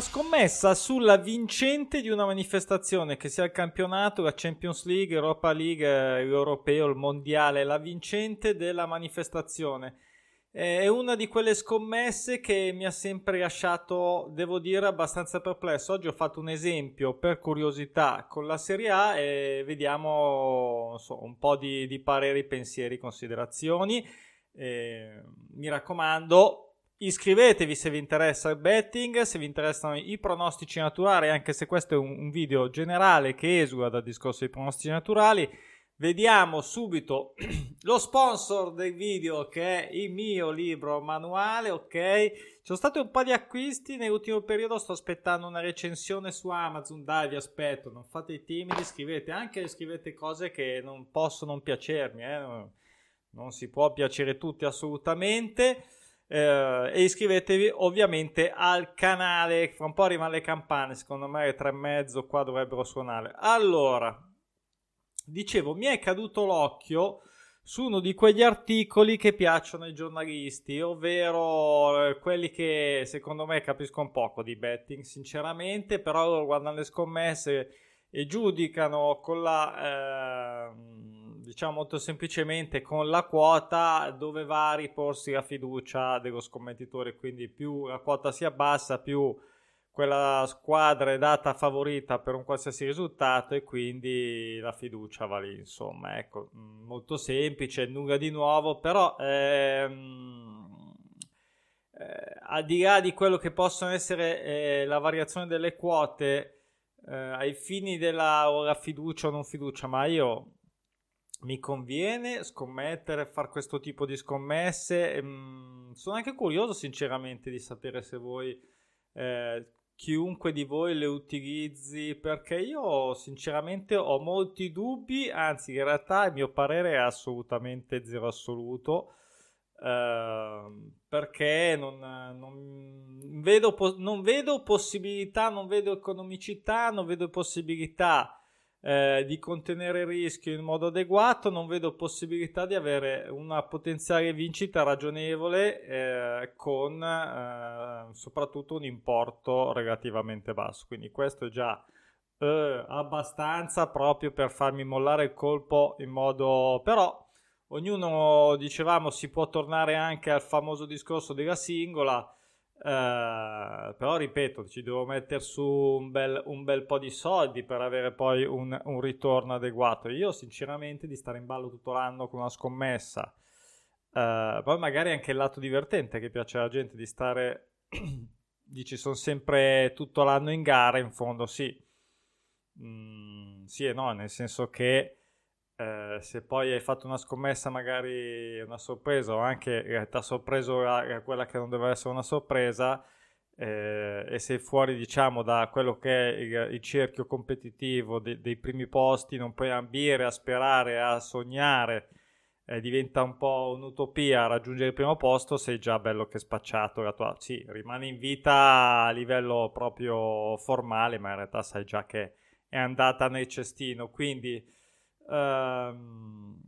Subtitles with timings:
[0.00, 5.52] La scommessa sulla vincente di una manifestazione, che sia il campionato, la Champions League, Europa
[5.52, 9.96] League, eh, l'Europeo, il Mondiale, la vincente della manifestazione.
[10.50, 15.92] È una di quelle scommesse che mi ha sempre lasciato, devo dire, abbastanza perplesso.
[15.92, 21.36] Oggi ho fatto un esempio per curiosità con la Serie A e vediamo so, un
[21.36, 24.02] po' di, di, pareri, pensieri, considerazioni.
[24.54, 25.22] Eh,
[25.56, 26.69] mi raccomando,
[27.02, 31.94] iscrivetevi se vi interessa il betting, se vi interessano i pronostici naturali, anche se questo
[31.94, 35.48] è un, video generale che esula dal discorso dei pronostici naturali
[36.00, 37.34] Vediamo subito
[37.82, 41.92] lo sponsor del video che è il mio libro manuale, ok?
[41.92, 47.04] Ci sono stati un po' di acquisti nell'ultimo periodo, sto aspettando una recensione su Amazon,
[47.04, 51.62] dai vi aspetto, non fate i timidi, scrivete anche scrivete cose che non possono non
[51.62, 52.68] piacermi, eh?
[53.32, 55.84] non si può piacere tutti assolutamente.
[56.32, 61.54] Eh, e iscrivetevi ovviamente al canale, fra un po' arrivano le campane, secondo me le
[61.56, 63.32] tre e mezzo qua dovrebbero suonare.
[63.34, 64.16] Allora,
[65.24, 67.22] dicevo, mi è caduto l'occhio
[67.64, 73.60] su uno di quegli articoli che piacciono ai giornalisti, ovvero eh, quelli che secondo me
[73.60, 77.70] capiscono poco di betting, sinceramente, però loro guardano le scommesse
[78.08, 81.09] e giudicano con la, eh,
[81.50, 87.48] diciamo molto semplicemente, con la quota dove va a riporsi la fiducia dello scommettitore, quindi
[87.48, 89.36] più la quota si abbassa, più
[89.90, 95.58] quella squadra è data favorita per un qualsiasi risultato e quindi la fiducia va lì,
[95.58, 100.94] insomma, ecco, mm, molto semplice, nulla di nuovo, però ehm,
[101.98, 106.60] eh, al di là di quello che possono essere eh, la variazione delle quote
[107.08, 110.52] eh, ai fini della fiducia o non fiducia, ma io
[111.40, 115.14] mi conviene scommettere, fare questo tipo di scommesse.
[115.14, 118.58] Ehm, sono anche curioso, sinceramente, di sapere se voi
[119.12, 126.24] eh, chiunque di voi le utilizzi perché io sinceramente ho molti dubbi, anzi in realtà
[126.26, 129.14] il mio parere è assolutamente zero assoluto.
[129.80, 138.39] Uh, perché non, non, vedo, non, vedo, possibilità, non vedo economicità, non vedo possibilità
[138.82, 144.32] eh, di contenere il rischio in modo adeguato, non vedo possibilità di avere una potenziale
[144.32, 150.86] vincita ragionevole eh, con eh, soprattutto un importo relativamente basso.
[150.86, 151.84] Quindi questo è già
[152.38, 156.80] eh, abbastanza proprio per farmi mollare il colpo in modo...
[156.82, 157.26] però
[157.72, 162.34] ognuno dicevamo si può tornare anche al famoso discorso della singola
[162.82, 167.82] Uh, però ripeto, ci devo mettere su un bel, un bel, po' di soldi per
[167.82, 170.08] avere poi un, un, ritorno adeguato.
[170.08, 173.34] Io sinceramente di stare in ballo tutto l'anno con una scommessa,
[174.12, 177.72] uh, poi magari anche il lato divertente che piace alla gente di stare,
[178.64, 181.78] dici sono sempre tutto l'anno in gara, in fondo sì,
[182.82, 185.19] mm, sì e no, nel senso che
[185.80, 190.82] eh, se poi hai fatto una scommessa, magari una sorpresa, o anche ti ha sorpreso
[190.82, 193.02] la, quella che non doveva essere una sorpresa,
[193.56, 198.56] eh, e sei fuori, diciamo, da quello che è il, il cerchio competitivo de, dei
[198.56, 202.10] primi posti, non puoi ambire a sperare, a sognare,
[202.66, 207.00] eh, diventa un po' un'utopia raggiungere il primo posto, sei già bello che spacciato.
[207.02, 212.04] La tua, sì, rimani in vita a livello proprio formale, ma in realtà sai già
[212.04, 212.34] che
[212.68, 214.62] è andata nel cestino, quindi
[215.30, 216.60] Ehm,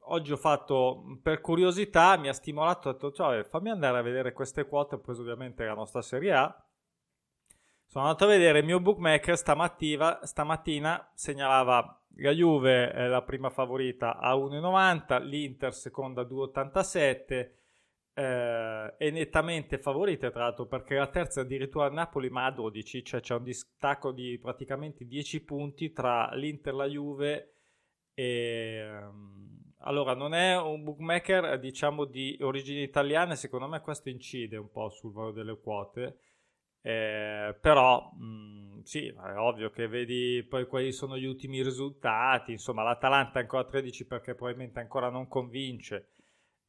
[0.00, 4.32] oggi ho fatto per curiosità, mi ha stimolato, ho detto cioè, fammi andare a vedere
[4.32, 6.62] queste quote, preso ovviamente la nostra Serie A.
[7.84, 13.48] Sono andato a vedere il mio bookmaker stamattina, stamattina segnalava la Juve è la prima
[13.48, 17.50] favorita a 1,90, l'Inter seconda a 2,87
[18.18, 23.04] eh, è nettamente favorita tra l'altro perché la terza addirittura a Napoli ma a 12
[23.04, 27.52] cioè c'è un distacco di praticamente 10 punti tra l'Inter, la Juve
[28.14, 34.56] e um, allora non è un bookmaker diciamo di origini italiane secondo me questo incide
[34.56, 36.18] un po' sul valore delle quote
[36.80, 42.50] eh, però mh, mm, sì è ovvio che vedi poi quali sono gli ultimi risultati
[42.50, 46.14] insomma l'Atalanta è ancora 13 perché probabilmente ancora non convince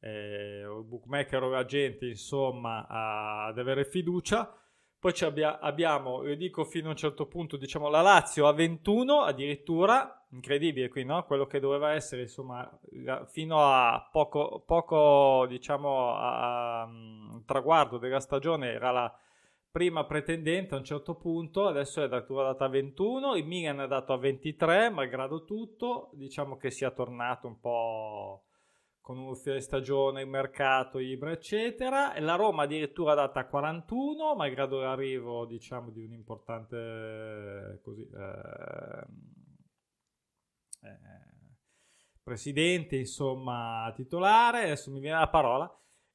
[0.00, 4.54] eh, bookmaker o l'agente insomma ad avere fiducia
[5.00, 9.22] poi abbia, abbiamo, io dico fino a un certo punto, diciamo la Lazio a 21
[9.22, 11.24] addirittura, incredibile qui, no?
[11.24, 12.70] Quello che doveva essere, insomma,
[13.28, 19.18] fino a poco, poco diciamo, a, a, um, traguardo della stagione era la
[19.70, 24.12] prima pretendente a un certo punto, adesso è data a 21, il Milan è dato
[24.12, 28.44] a 23, malgrado tutto, diciamo che sia tornato un po'
[29.10, 32.14] con un fuori stagione, il mercato, Ibra, eccetera.
[32.14, 39.06] E la Roma addirittura data a 41, malgrado l'arrivo, diciamo, di un importante così, eh,
[40.82, 40.98] eh,
[42.22, 44.62] presidente, insomma, titolare.
[44.62, 45.68] Adesso mi viene la parola.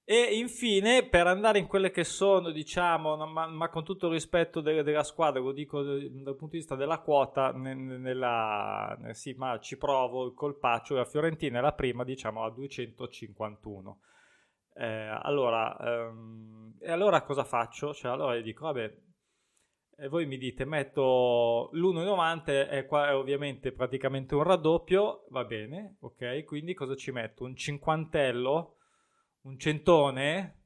[0.07, 4.61] E infine, per andare in quelle che sono, diciamo, ma, ma con tutto il rispetto
[4.61, 9.33] de, della squadra, lo dico dal punto di vista della quota, ne, nella, ne, sì,
[9.33, 13.99] ma ci provo il colpaccio, la Fiorentina è la prima, diciamo, a 251.
[14.75, 14.85] Eh,
[15.23, 17.91] allora, ehm, e allora cosa faccio?
[17.91, 18.97] Cioè, allora dico, vabbè,
[19.97, 25.97] e voi mi dite, metto l'1,90 è, qua, è ovviamente praticamente un raddoppio, va bene,
[26.01, 26.43] ok?
[26.43, 27.43] Quindi cosa ci metto?
[27.43, 28.74] Un cinquantello
[29.45, 30.63] un centone,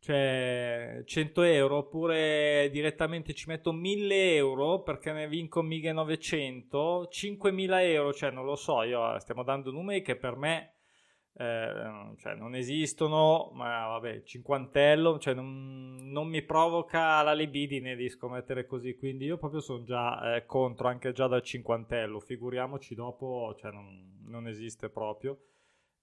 [0.00, 8.12] cioè 100 euro, oppure direttamente ci metto 1000 euro perché ne vinco 1900, 5000 euro,
[8.12, 10.74] cioè non lo so, io eh, stiamo dando numeri che per me
[11.40, 18.08] eh, cioè non esistono, ma vabbè, cinquantello, cioè non, non, mi provoca la libidine di
[18.08, 23.54] scommettere così, quindi io proprio sono già eh, contro anche già dal cinquantello, figuriamoci dopo,
[23.56, 25.38] cioè non, non esiste proprio.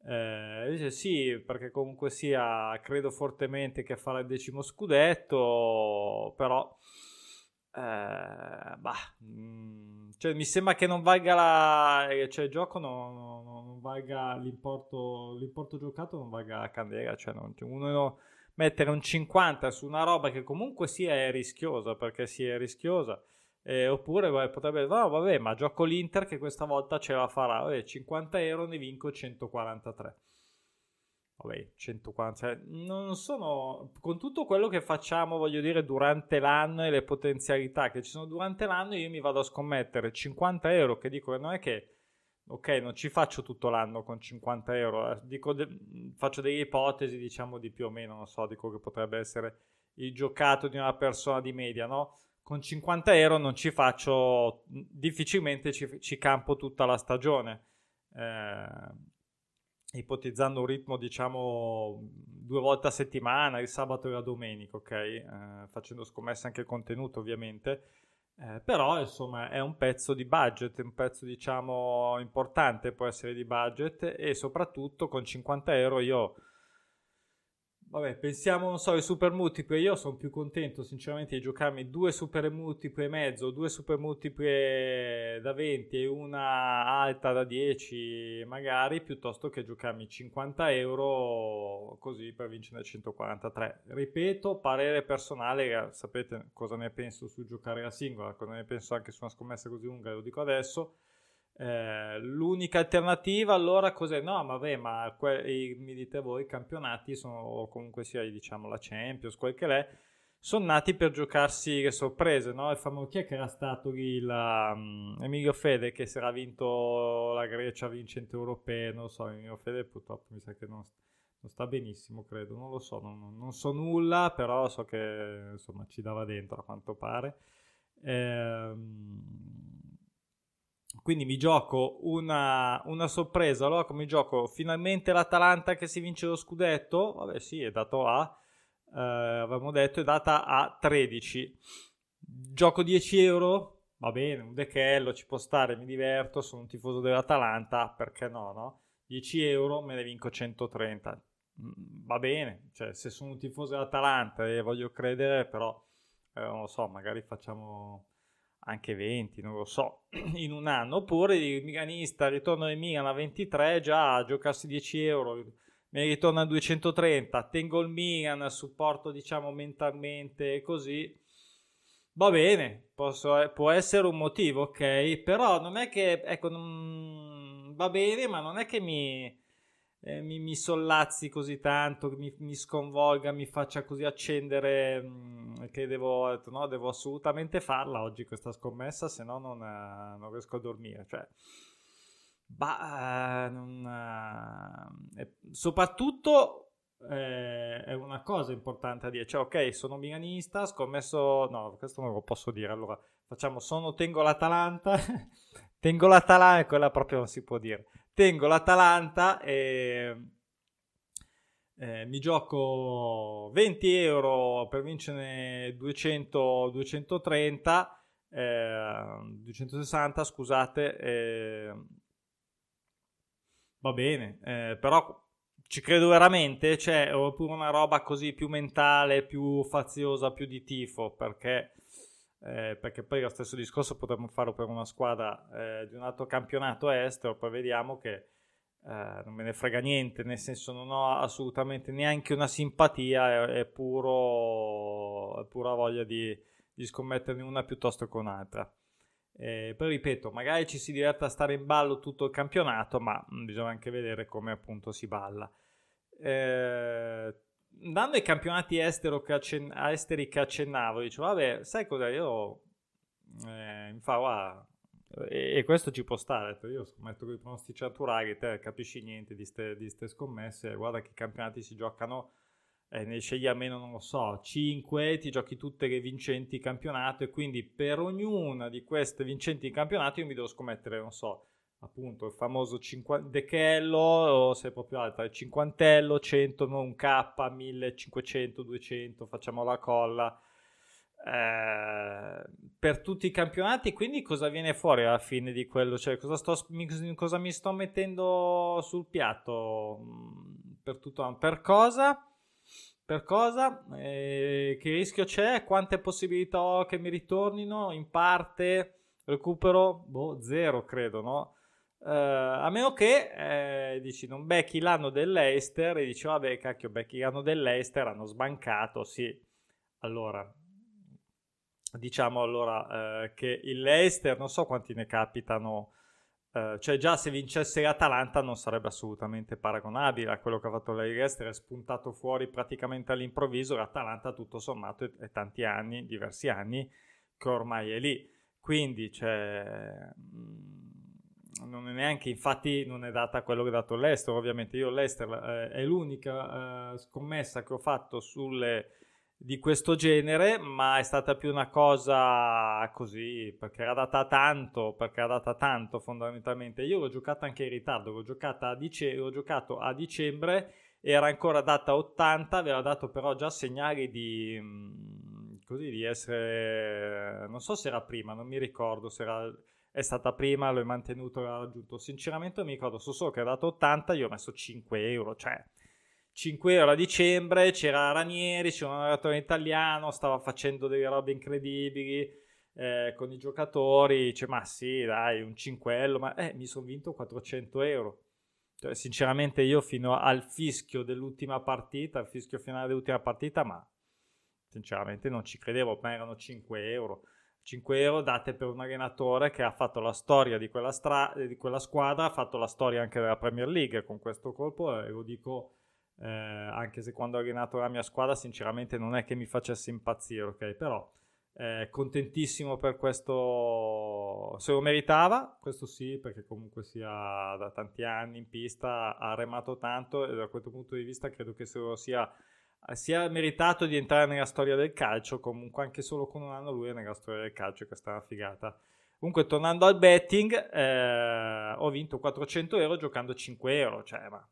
[0.08, 6.78] Eh, dice sì, perché comunque sia, credo fortemente che farà il decimo scudetto, però
[7.76, 12.78] eh, bah, mh, mm, cioè, mi sembra che non valga la, eh, cioè il gioco
[12.78, 18.20] non, non, non valga l'importo, l'importo giocato non valga la candela, cioè non, cioè uno
[18.56, 23.22] mettere un 50 su una roba che comunque sia è rischiosa, perché sia è rischiosa
[23.68, 27.62] eh, oppure vabbè, potrebbe no, vabbè, ma gioco l'Inter che questa volta ce la farà.
[27.62, 30.18] Vabbè, 50 euro ne vinco 143.
[31.38, 32.40] Vabbè, 140.
[32.40, 33.92] Cioè, non sono.
[34.00, 38.26] Con tutto quello che facciamo, voglio dire, durante l'anno e le potenzialità che ci sono
[38.26, 40.98] durante l'anno, io mi vado a scommettere 50 euro.
[41.00, 41.90] Che dico, non è che.
[42.48, 45.12] Ok, non ci faccio tutto l'anno con 50 euro.
[45.12, 45.20] Eh.
[45.24, 45.56] Dico,
[46.16, 48.16] faccio delle ipotesi, diciamo, di più o meno.
[48.16, 49.58] Non so, dico che potrebbe essere
[49.96, 52.20] il giocato di una persona di media, no?
[52.46, 57.64] Con 50 euro non ci faccio, difficilmente ci, ci campo tutta la stagione.
[58.14, 64.92] Eh, ipotizzando un ritmo, diciamo, due volte a settimana, il sabato e la domenica, ok?
[64.92, 65.24] Eh,
[65.72, 67.88] facendo scommesse anche contenuto, ovviamente.
[68.38, 73.44] Eh, però, insomma, è un pezzo di budget, un pezzo, diciamo, importante può essere di
[73.44, 76.36] budget e soprattutto con 50 euro io
[77.88, 79.80] Vabbè, pensiamo, non so, ai super multipli.
[79.80, 84.46] Io sono più contento, sinceramente, di giocarmi due super multipli e mezzo, due super multipli
[85.42, 92.50] da 20 e una alta da 10, magari, piuttosto che giocarmi 50 euro così per
[92.50, 93.84] vincere 143.
[93.88, 99.12] Ripeto, parere personale, sapete cosa ne penso su giocare la singola, cosa ne penso anche
[99.12, 100.96] su una scommessa così lunga, lo dico adesso.
[101.58, 104.20] Eh, l'unica alternativa allora cos'è?
[104.20, 108.78] No, vabbè, ma que- mi dite voi, i campionati sono o comunque sia diciamo la
[108.80, 109.88] Champions, quel che è,
[110.38, 112.72] sono nati per giocarsi le sorprese, no?
[112.72, 117.34] Il famoso chi è che era stato il um, Emilio Fede che si era vinto
[117.34, 120.84] la Grecia vincente europea, non so, Emilio Fede purtroppo mi sa che non,
[121.40, 125.86] non sta benissimo, credo, non lo so, non, non, so nulla, però so che insomma
[125.88, 127.38] ci dava dentro a quanto pare.
[128.04, 129.75] Ehm
[131.02, 133.66] quindi mi gioco una, una, sorpresa.
[133.66, 137.14] Allora, come gioco finalmente l'Atalanta che si vince lo scudetto?
[137.14, 138.38] Vabbè, sì, è dato a.
[138.94, 141.58] Eh, avevamo detto, è data a 13.
[142.20, 143.82] Gioco 10 euro?
[143.98, 146.42] Va bene, un dechello ci può stare, mi diverto.
[146.42, 148.82] Sono un tifoso dell'Atalanta, perché no, no?
[149.08, 151.22] 10 euro me ne vinco 130.
[151.62, 155.84] Mm, va bene, cioè, se sono un tifoso dell'Atalanta e voglio credere, però
[156.34, 158.08] eh, non lo so, magari facciamo
[158.66, 160.04] anche 20, non lo so,
[160.36, 160.98] in un anno.
[160.98, 165.36] Oppure il Milanista ritorno del Milan a 23, già a giocarsi 10 euro,
[165.90, 171.14] mi ritorna a 230, tengo il Milan, supporto diciamo mentalmente così.
[172.18, 175.18] Va bene, posso, può essere un motivo, ok?
[175.18, 179.44] Però non è che, ecco, non, va bene, ma non è che mi
[180.08, 185.66] eh, mi, mi, sollazzi così tanto, mi, mi, sconvolga, mi faccia così accendere mh, mm,
[185.72, 190.58] che devo, no, devo assolutamente farla oggi questa scommessa, se no non, eh, non riesco
[190.58, 191.08] a dormire.
[191.10, 191.28] Cioè,
[192.46, 196.74] bah, eh, non, eh, soprattutto
[197.10, 202.14] eh, è una cosa importante a dire, cioè ok, sono milanista, scommesso, no, questo non
[202.14, 205.00] lo posso dire, allora facciamo, sono, tengo l'Atalanta,
[205.80, 210.16] tengo l'Atalanta, quella proprio non si può dire tengo l'Atalanta e
[211.78, 219.04] eh, mi gioco 20 euro per vincere 200, 230, eh,
[219.44, 221.74] 260 scusate, eh,
[223.80, 225.22] va bene, eh, però
[225.68, 231.12] ci credo veramente, cioè, oppure una roba così più mentale, più faziosa, più di tifo,
[231.16, 231.76] perché,
[232.40, 236.26] eh, perché poi lo stesso discorso potremmo farlo per una squadra eh, di un altro
[236.26, 238.28] campionato estero, poi vediamo che
[238.88, 243.60] eh, non me ne frega niente, nel senso non ho assolutamente neanche una simpatia, è,
[243.62, 246.38] è, puro, è pura voglia di,
[246.74, 248.72] di scommetterne una piuttosto che un'altra.
[249.38, 253.26] Eh, poi ripeto, magari ci si diverte a stare in ballo tutto il campionato, ma
[253.34, 255.52] mm, bisogna anche vedere come appunto si balla.
[256.20, 257.36] Eh,
[257.80, 258.78] dando ai campionati
[259.22, 262.62] che accen- esteri che accennavo, dicevo, vabbè, sai cosa, io
[263.46, 264.68] eh, mi fa, guarda,
[265.30, 269.36] e, e, questo ci può stare, io scommetto con i pronostici naturali, te capisci niente
[269.36, 272.34] di queste scommesse, guarda che campionati si giocano
[272.90, 277.30] eh, ne scegli almeno, non lo so, 5, ti giochi tutte le vincenti campionato e
[277.30, 281.50] quindi per ognuna di queste vincenti campionato io mi devo scommettere, non so,
[281.86, 288.64] appunto il famoso cinqu- dechello o se proprio alta, il cinquantello, 100, un K, 1500,
[288.64, 290.40] 200, facciamo la colla.
[291.28, 292.44] Eh,
[292.78, 295.98] per tutti i campionati, quindi cosa viene fuori alla fine di quello?
[295.98, 296.56] Cioè, cosa, sto,
[297.16, 300.00] cosa mi sto mettendo sul piatto?
[300.02, 302.20] Mm, per tutto, per cosa?
[303.06, 303.86] Per cosa?
[303.98, 305.64] Eh, che rischio c'è?
[305.64, 307.92] Quante possibilità ho che mi ritornino?
[307.92, 310.04] In parte recupero?
[310.08, 311.55] Boh, zero credo, no?
[312.06, 317.18] Uh, a meno che eh, dici non becchi l'anno dell'Eister e dici vabbè cacchio becchi
[317.18, 319.36] l'anno dell'Eister hanno sbancato sì.
[320.04, 320.48] Allora
[321.98, 325.94] diciamo allora eh, che il Leicester non so quanti ne capitano
[326.56, 330.94] Uh, cioè già se vincesse l'Atalanta non sarebbe assolutamente paragonabile a quello che ha fatto
[330.94, 336.90] l'Eister, è spuntato fuori praticamente all'improvviso, l'Atalanta tutto sommato è, è, tanti anni, diversi anni
[337.36, 338.26] che ormai è lì,
[338.58, 340.85] quindi cioè, mh,
[341.66, 345.30] non è neanche, infatti non è data quello che ha dato l'Ester, ovviamente io l'Ester
[345.30, 348.90] eh, è l'unica eh, scommessa che ho fatto sulle
[349.38, 355.20] di questo genere, ma è stata più una cosa così, perché era data tanto, perché
[355.20, 356.84] era data tanto fondamentalmente.
[356.84, 361.28] Io l'ho giocata anche in ritardo, l'ho, giocata a dice- l'ho giocato a dicembre, era
[361.28, 367.76] ancora data 80, aveva dato però già segnali di, mm, così, di essere, non so
[367.76, 369.54] se era prima, non mi ricordo se era,
[369.96, 371.98] è stata prima, l'ho mantenuto, l'ho raggiunto.
[371.98, 375.64] Sinceramente mi ricordo, so solo che era dato 80, io ho messo 5 euro, cioè
[376.34, 382.30] 5 euro a dicembre, c'era Ranieri, c'era un narratore italiano, stava facendo delle robe incredibili
[382.74, 387.14] eh, con i giocatori, dice ma sì dai un cinquello, ma eh, mi sono vinto
[387.14, 388.24] 400 euro.
[388.78, 393.82] Cioè, sinceramente io fino al fischio dell'ultima partita, al fischio finale dell'ultima partita, ma
[394.68, 397.22] sinceramente non ci credevo, ma erano 5 euro.
[397.66, 401.58] 5 euro date per un allenatore che ha fatto la storia di quella, stra- di
[401.58, 405.24] quella squadra, ha fatto la storia anche della Premier League con questo colpo e lo
[405.24, 405.74] dico
[406.20, 409.90] eh, anche se quando ho allenato la mia squadra sinceramente non è che mi facesse
[409.90, 410.74] impazzire, ok?
[410.74, 411.12] Però
[411.54, 417.10] eh, contentissimo per questo, se lo meritava, questo sì, perché comunque sia
[417.58, 421.56] da tanti anni in pista, ha remato tanto e da questo punto di vista credo
[421.56, 422.32] che se lo sia
[422.94, 426.90] sia meritato di entrare nella storia del calcio, comunque anche solo con un anno lui
[426.90, 428.80] è nella storia del calcio, che sta una figata.
[429.18, 434.48] Comunque tornando al betting, eh, ho vinto 400 euro giocando 5 euro, cioè ma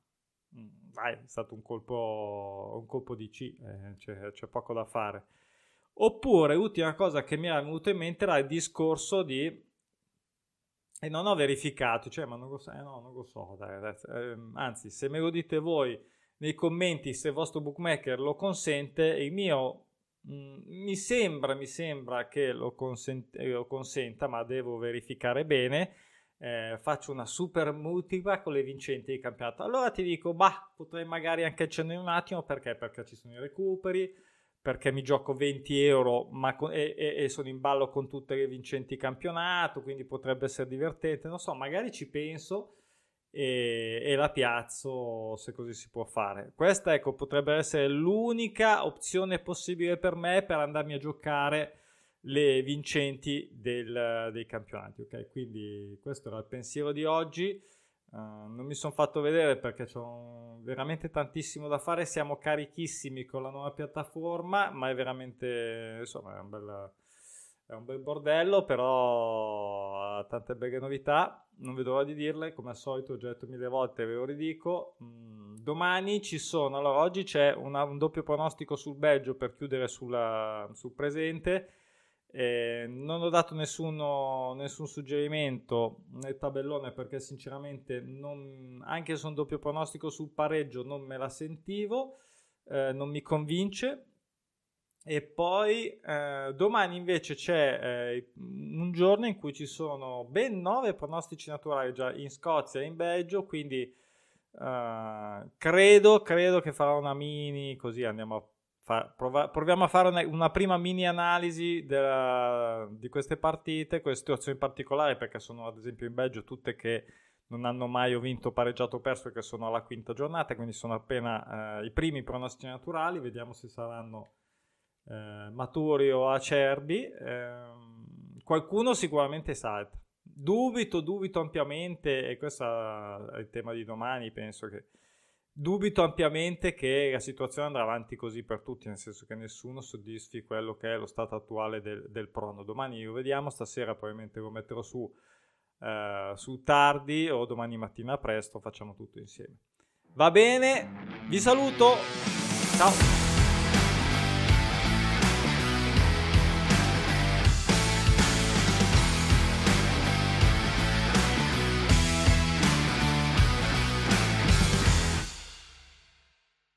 [0.93, 5.25] vai, è stato un colpo, un colpo di C, eh, c'è, c'è, poco da fare.
[5.95, 9.71] Oppure l'ultima cosa che mi era venuto in mente era il discorso di...
[10.99, 13.79] E non ho verificato, cioè, ma non lo so, eh, no, non lo so, dai,
[13.81, 15.99] dai, eh, anzi, se me lo dite voi
[16.43, 19.85] nei commenti se il vostro bookmaker lo consente, il mio
[20.21, 25.95] mh, mm, mi sembra, mi sembra che lo, consent- lo consenta, ma devo verificare bene
[26.43, 29.63] eh, faccio una super multipla con le vincenti di campionato.
[29.63, 32.75] Allora ti dico, bah, potrei magari anche accendere un attimo perché?
[32.75, 34.13] Perché ci sono i recuperi,
[34.61, 38.35] perché mi gioco 20 euro ma con, e, e, e, sono in ballo con tutte
[38.35, 41.29] le vincenti campionato, quindi potrebbe essere divertente.
[41.29, 42.82] Non so, magari ci penso
[43.35, 46.53] e, e la piazzo se così si può fare.
[46.55, 51.79] Questa, ecco, potrebbe essere l'unica opzione possibile per me per andarmi a giocare
[52.25, 55.01] le vincenti del, dei campionati.
[55.01, 57.59] Ok, quindi questo era il pensiero di oggi.
[58.11, 62.05] Uh, non mi sono fatto vedere perché c'ho veramente tantissimo da fare.
[62.05, 66.91] Siamo carichissimi con la nuova piattaforma, ma è veramente insomma è un bel,
[67.65, 68.65] è un bel bordello.
[68.65, 71.45] Però ha tante belle novità.
[71.57, 72.53] Non vedo l'ora di dirle.
[72.53, 74.97] Come al solito, ho già detto mille volte, ve lo ridico.
[75.03, 76.77] Mm, domani ci sono.
[76.77, 81.69] Allora, oggi c'è una, un doppio pronostico sul Belgio per chiudere sulla, sul presente
[82.35, 89.35] Eh, non ho dato nessuno, nessun suggerimento nel tabellone perché sinceramente non, anche se un
[89.35, 92.17] doppio pronostico sul pareggio non me la sentivo,
[92.65, 94.12] eh, non mi convince.
[95.05, 100.93] E poi eh, domani invece c'è eh, un giorno in cui ci sono ben nove
[100.93, 103.93] pronostici naturali già in Scozia e in Belgio, quindi
[104.51, 108.43] uh, credo, credo che farò una mini, così andiamo a
[108.83, 114.25] fa, prova, proviamo a fare una, una prima mini analisi della, di queste partite, queste
[114.25, 117.05] situazioni particolari, perché sono ad esempio in Belgio tutte che
[117.47, 121.79] non hanno mai vinto, pareggiato o perso perché sono alla quinta giornata, quindi sono appena
[121.79, 124.29] eh, i primi pronostici naturali, vediamo se saranno
[125.05, 127.03] eh, maturi o acerbi.
[127.05, 127.61] Eh,
[128.43, 129.97] qualcuno sicuramente salta.
[130.21, 132.63] Dubito, dubito ampiamente, e questo
[133.31, 134.85] è il tema di domani, penso che
[135.55, 140.41] Dubito ampiamente che la situazione andrà avanti così per tutti, nel senso che nessuno soddisfi
[140.41, 142.63] quello che è lo stato attuale del, del prono.
[142.63, 145.07] Domani lo vediamo, stasera probabilmente lo metterò su,
[145.79, 149.59] eh, su tardi o domani mattina presto, facciamo tutto insieme.
[150.15, 150.89] Va bene,
[151.27, 151.97] vi saluto,
[152.75, 153.12] ciao!